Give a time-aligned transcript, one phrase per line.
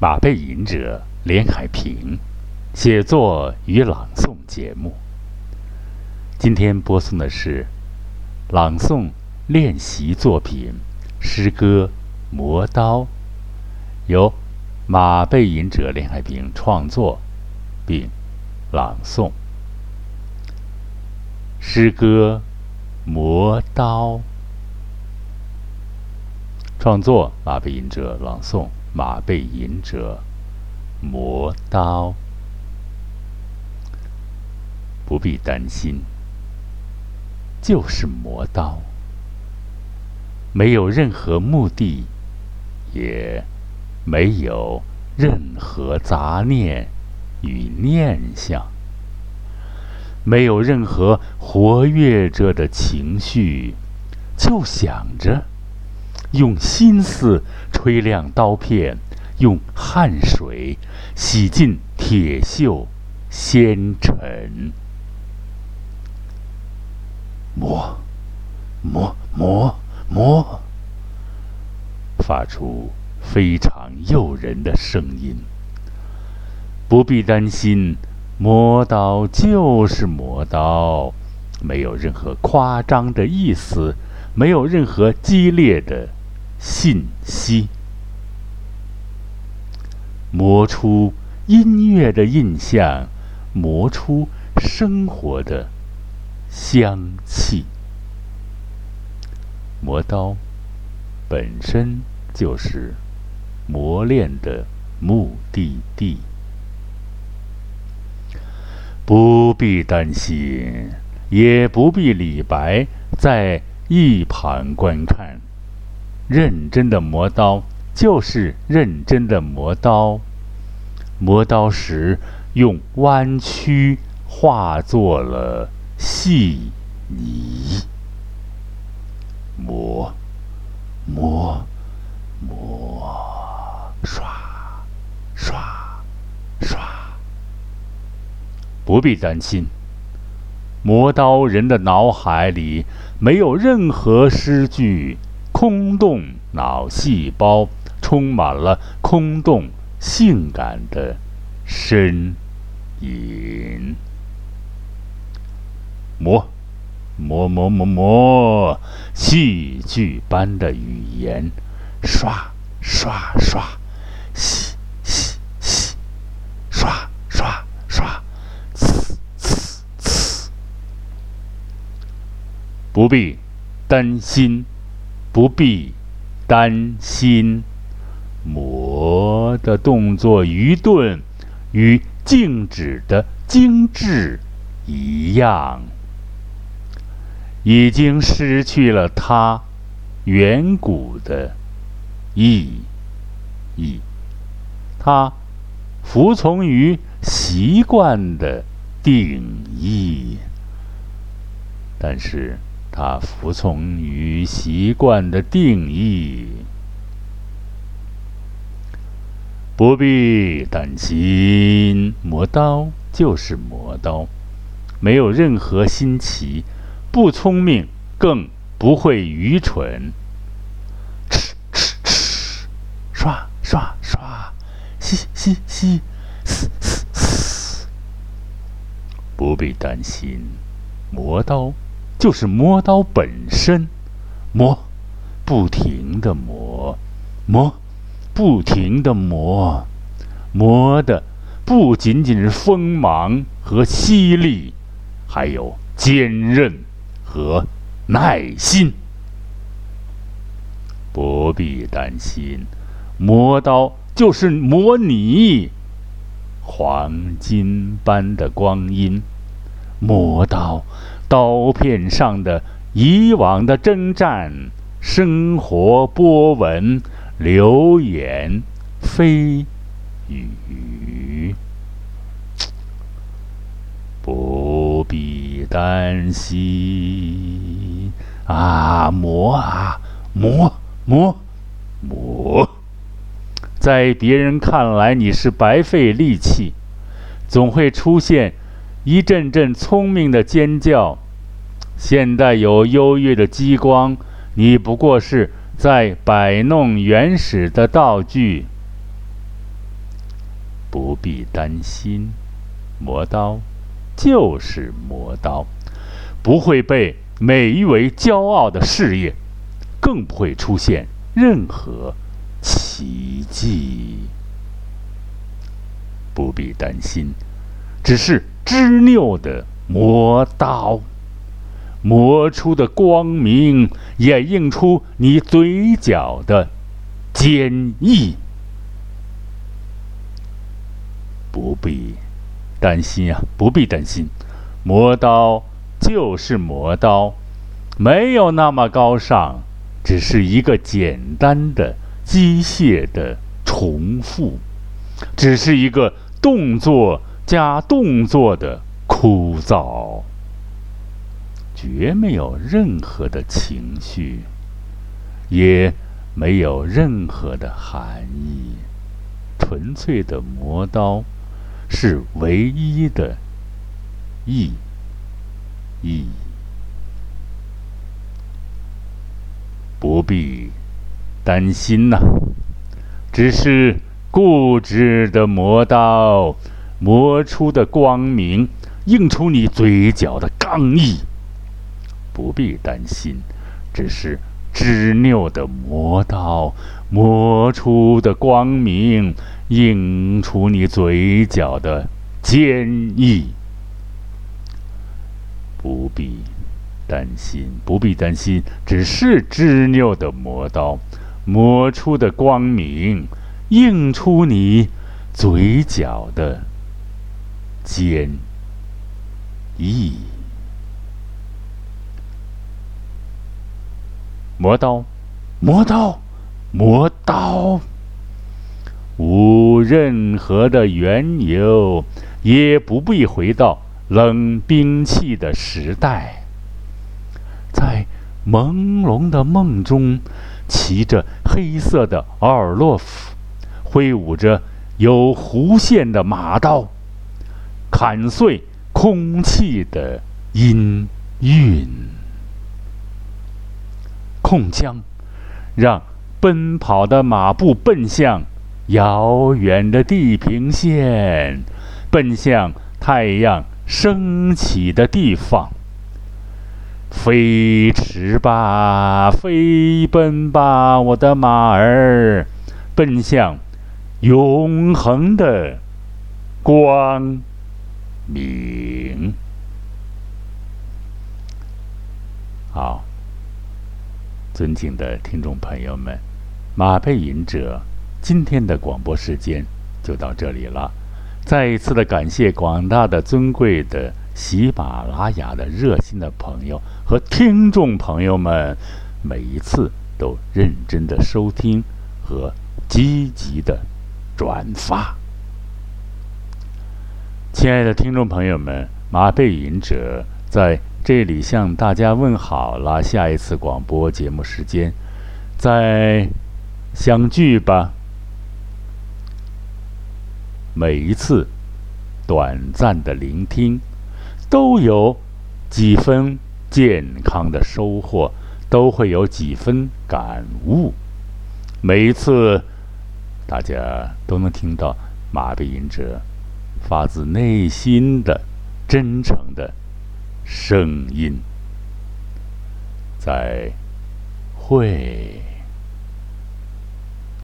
[0.00, 2.20] 马背吟者连海平
[2.72, 4.94] 写作与朗诵节目。
[6.38, 7.66] 今天播送的是
[8.48, 9.10] 朗诵
[9.48, 10.74] 练习作品
[11.18, 11.90] 诗歌
[12.36, 13.00] 《磨刀》，
[14.06, 14.32] 由
[14.86, 17.18] 马背吟者连海平创作
[17.84, 18.08] 并
[18.70, 19.32] 朗诵。
[21.58, 22.40] 诗歌
[23.10, 24.12] 《磨刀》，
[26.78, 28.68] 创作马背吟者朗诵。
[28.98, 30.24] 马背吟者，
[31.00, 32.14] 磨刀，
[35.06, 36.00] 不必担心，
[37.62, 38.82] 就是磨刀，
[40.52, 42.06] 没有任何目的，
[42.92, 43.44] 也
[44.04, 44.82] 没有
[45.16, 46.88] 任何杂念
[47.42, 48.66] 与念想，
[50.24, 53.76] 没有任何活跃着的情绪，
[54.36, 55.44] 就想着。
[56.32, 57.42] 用心思
[57.80, 58.98] 吹亮刀片，
[59.38, 60.76] 用汗水
[61.14, 62.86] 洗尽铁锈
[63.30, 64.72] 纤尘，
[67.54, 67.96] 磨，
[68.82, 69.76] 磨，磨，
[70.08, 70.60] 磨，
[72.18, 72.90] 发出
[73.20, 75.36] 非常诱人的声音。
[76.88, 77.94] 不必担心，
[78.38, 81.14] 磨刀就是磨刀，
[81.62, 83.94] 没有任何夸张的意思，
[84.34, 86.08] 没有任何激烈的。
[86.58, 87.68] 信息，
[90.30, 91.14] 磨出
[91.46, 93.08] 音乐的印象，
[93.52, 95.68] 磨出生活的
[96.50, 97.64] 香气。
[99.80, 100.36] 磨刀
[101.28, 102.00] 本身
[102.34, 102.94] 就是
[103.66, 104.66] 磨练的
[105.00, 106.18] 目的地，
[109.06, 110.90] 不必担心，
[111.30, 115.40] 也不必李白在一旁观看。
[116.28, 117.62] 认真的磨刀，
[117.94, 120.20] 就是认真的磨刀。
[121.18, 122.18] 磨刀时，
[122.52, 126.70] 用弯曲化作了细
[127.08, 127.82] 泥。
[129.56, 130.12] 磨，
[131.06, 131.66] 磨，
[132.46, 134.24] 磨，刷，
[135.34, 135.58] 刷，
[136.60, 136.78] 刷。
[138.84, 139.66] 不必担心，
[140.82, 142.84] 磨刀人的脑海里
[143.18, 145.16] 没有任何诗句。
[145.58, 147.68] 空洞脑细胞
[148.00, 151.16] 充满了空洞性感的
[151.66, 152.34] 呻
[153.00, 153.96] 吟，
[156.16, 156.48] 磨，
[157.16, 158.80] 磨磨磨磨，
[159.12, 161.50] 戏剧般的语言，
[162.04, 163.60] 刷刷刷，
[164.32, 165.96] 洗洗洗，
[166.70, 168.22] 刷刷刷，
[168.76, 170.50] 呲呲呲，
[172.92, 173.40] 不必
[173.88, 174.64] 担心。
[175.38, 175.94] 不必
[176.48, 177.62] 担心，
[178.44, 181.20] 磨的动作愚钝，
[181.70, 184.40] 与静止的精致
[184.84, 185.82] 一样，
[187.62, 189.62] 已经失去了它
[190.24, 191.54] 远古的
[192.34, 192.80] 意
[193.76, 194.00] 义。
[194.98, 195.32] 它
[196.02, 198.64] 服从于习惯的
[199.04, 199.40] 定
[199.78, 200.38] 义，
[201.96, 202.58] 但是。
[202.90, 206.46] 他服从于习惯的定义，
[209.76, 212.14] 不必担心。
[212.22, 214.26] 磨刀就是磨刀，
[215.00, 216.64] 没有任何新奇，
[217.12, 217.86] 不聪明，
[218.18, 218.48] 更
[218.78, 220.12] 不会愚蠢。
[221.30, 222.66] 哧哧哧，
[223.12, 224.52] 刷刷刷，
[224.98, 226.00] 吸吸吸，
[226.44, 227.86] 嘶嘶嘶，
[229.36, 230.40] 不必担心。
[231.12, 231.72] 磨刀。
[232.18, 233.86] 就是磨刀本身，
[234.52, 234.76] 磨，
[235.44, 236.98] 不停的磨，
[237.46, 237.74] 磨，
[238.34, 239.86] 不停的磨，
[240.52, 241.22] 磨的
[241.64, 244.74] 不仅仅是锋芒和犀利，
[245.28, 246.80] 还有坚韧
[247.24, 247.64] 和
[248.08, 248.92] 耐心。
[251.12, 252.66] 不必担心，
[253.16, 255.70] 磨刀就是磨你，
[256.62, 259.22] 黄金般的光阴，
[260.00, 260.84] 磨刀。
[261.28, 262.62] 刀片上的
[262.94, 264.70] 以往的征战、
[265.00, 267.02] 生活波纹、
[267.38, 268.62] 流言
[269.02, 269.66] 蜚
[270.28, 271.54] 语，
[274.22, 278.12] 不必担心
[278.46, 279.10] 啊！
[279.10, 280.00] 磨啊，
[280.32, 281.36] 磨磨
[282.00, 282.70] 磨，
[283.78, 286.72] 在别人看来你是白费力气，
[287.46, 288.54] 总会出现。
[289.10, 291.16] 一阵阵聪明的尖叫，
[291.96, 294.14] 现代有优越的激光，
[294.52, 298.66] 你不过是在摆弄原始的道具。
[300.90, 302.32] 不必担心，
[302.98, 303.60] 磨刀
[304.14, 305.64] 就是磨刀，
[306.42, 309.34] 不会被美誉为骄傲的事业，
[309.98, 312.12] 更不会出现任何
[312.60, 314.18] 奇迹。
[316.34, 317.32] 不必担心，
[318.04, 321.00] 只是执拗的磨刀，
[322.02, 323.88] 磨出的光明
[324.18, 326.68] 掩映出你嘴角的
[327.32, 328.36] 坚毅。
[331.50, 332.16] 不必
[332.78, 334.28] 担心啊，不必担心，
[334.84, 335.62] 磨刀
[335.98, 337.32] 就是磨刀，
[337.96, 339.62] 没有那么高尚，
[340.04, 344.58] 只是一个简单的机械的重复，
[345.38, 346.12] 只是一个
[346.42, 350.20] 动作加动作的枯燥，
[351.74, 354.40] 绝没有任何的情绪，
[355.48, 355.94] 也
[356.34, 358.76] 没有任何的含义，
[359.58, 361.24] 纯粹的磨刀。
[361.88, 363.38] 是唯一的
[364.44, 364.72] 意
[366.02, 366.26] 义，
[369.98, 370.70] 不必
[371.42, 372.20] 担心呐。
[373.32, 376.56] 只是固执的磨刀，
[376.98, 378.68] 磨出的光明
[379.06, 381.18] 映出你嘴角的刚毅。
[382.32, 383.36] 不必担心，
[383.92, 384.38] 只是
[384.72, 386.74] 执拗的磨刀，
[387.10, 389.34] 磨出的光明。
[389.68, 392.08] 映出你嘴角的
[392.40, 393.48] 坚毅，
[395.76, 396.38] 不必
[397.06, 400.98] 担心，不必担心，只是执拗的磨刀，
[401.44, 403.26] 磨出的光明，
[403.68, 404.88] 映出你
[405.34, 406.62] 嘴角的
[407.88, 408.30] 坚
[409.78, 410.12] 毅。
[414.58, 415.04] 磨刀，
[415.58, 416.20] 磨刀，
[416.70, 417.80] 磨刀。
[419.16, 422.04] 无任何的缘由，
[422.42, 426.44] 也不必回到冷兵器的时代，
[427.72, 428.04] 在
[428.46, 430.20] 朦胧的梦中，
[430.68, 433.34] 骑着黑色的奥尔洛夫，
[433.82, 434.62] 挥舞着
[434.98, 436.88] 有弧线的马刀，
[438.00, 438.62] 砍碎
[438.92, 440.22] 空气的
[440.52, 441.08] 音
[441.40, 441.88] 韵，
[444.40, 445.00] 控枪，
[445.74, 446.02] 让
[446.38, 448.42] 奔跑的马步奔向。
[448.86, 451.64] 遥远的地平线，
[452.08, 455.68] 奔向太阳升起的地方。
[457.10, 462.46] 飞驰吧，飞奔吧，我的马儿，
[462.94, 463.58] 奔向
[464.20, 465.78] 永恒的
[466.62, 467.40] 光
[468.28, 469.34] 明。
[472.72, 473.02] 好，
[474.54, 476.18] 尊敬的听众朋友们，
[476.76, 477.82] 马背吟者。
[478.20, 479.64] 今天的广播时间
[480.02, 480.90] 就到这里了，
[481.44, 488.76] 再一次的感谢广大的尊贵的喜马拉雅的热心的朋友和听众朋友们，
[489.22, 491.82] 每一次都认真的收听
[492.24, 492.52] 和
[492.88, 493.80] 积极的
[494.36, 495.17] 转发。
[497.52, 504.92] 亲爱的听众朋友们，马背吟者在这里向大家问好了，下一次广播节目时间
[505.56, 506.28] 再
[506.94, 507.92] 相聚吧。
[510.74, 511.48] 每一次
[512.26, 513.80] 短暂的聆听，
[514.48, 515.16] 都有
[515.68, 516.38] 几分
[516.70, 518.30] 健康的收获，
[518.70, 520.94] 都会有几分感悟。
[521.80, 522.62] 每一次，
[523.48, 524.94] 大家都能听到
[525.32, 526.20] 马背吟者
[526.78, 528.42] 发自内心的、
[528.86, 529.72] 真诚的
[530.44, 531.40] 声音。
[533.18, 533.72] 在
[534.54, 535.57] 会。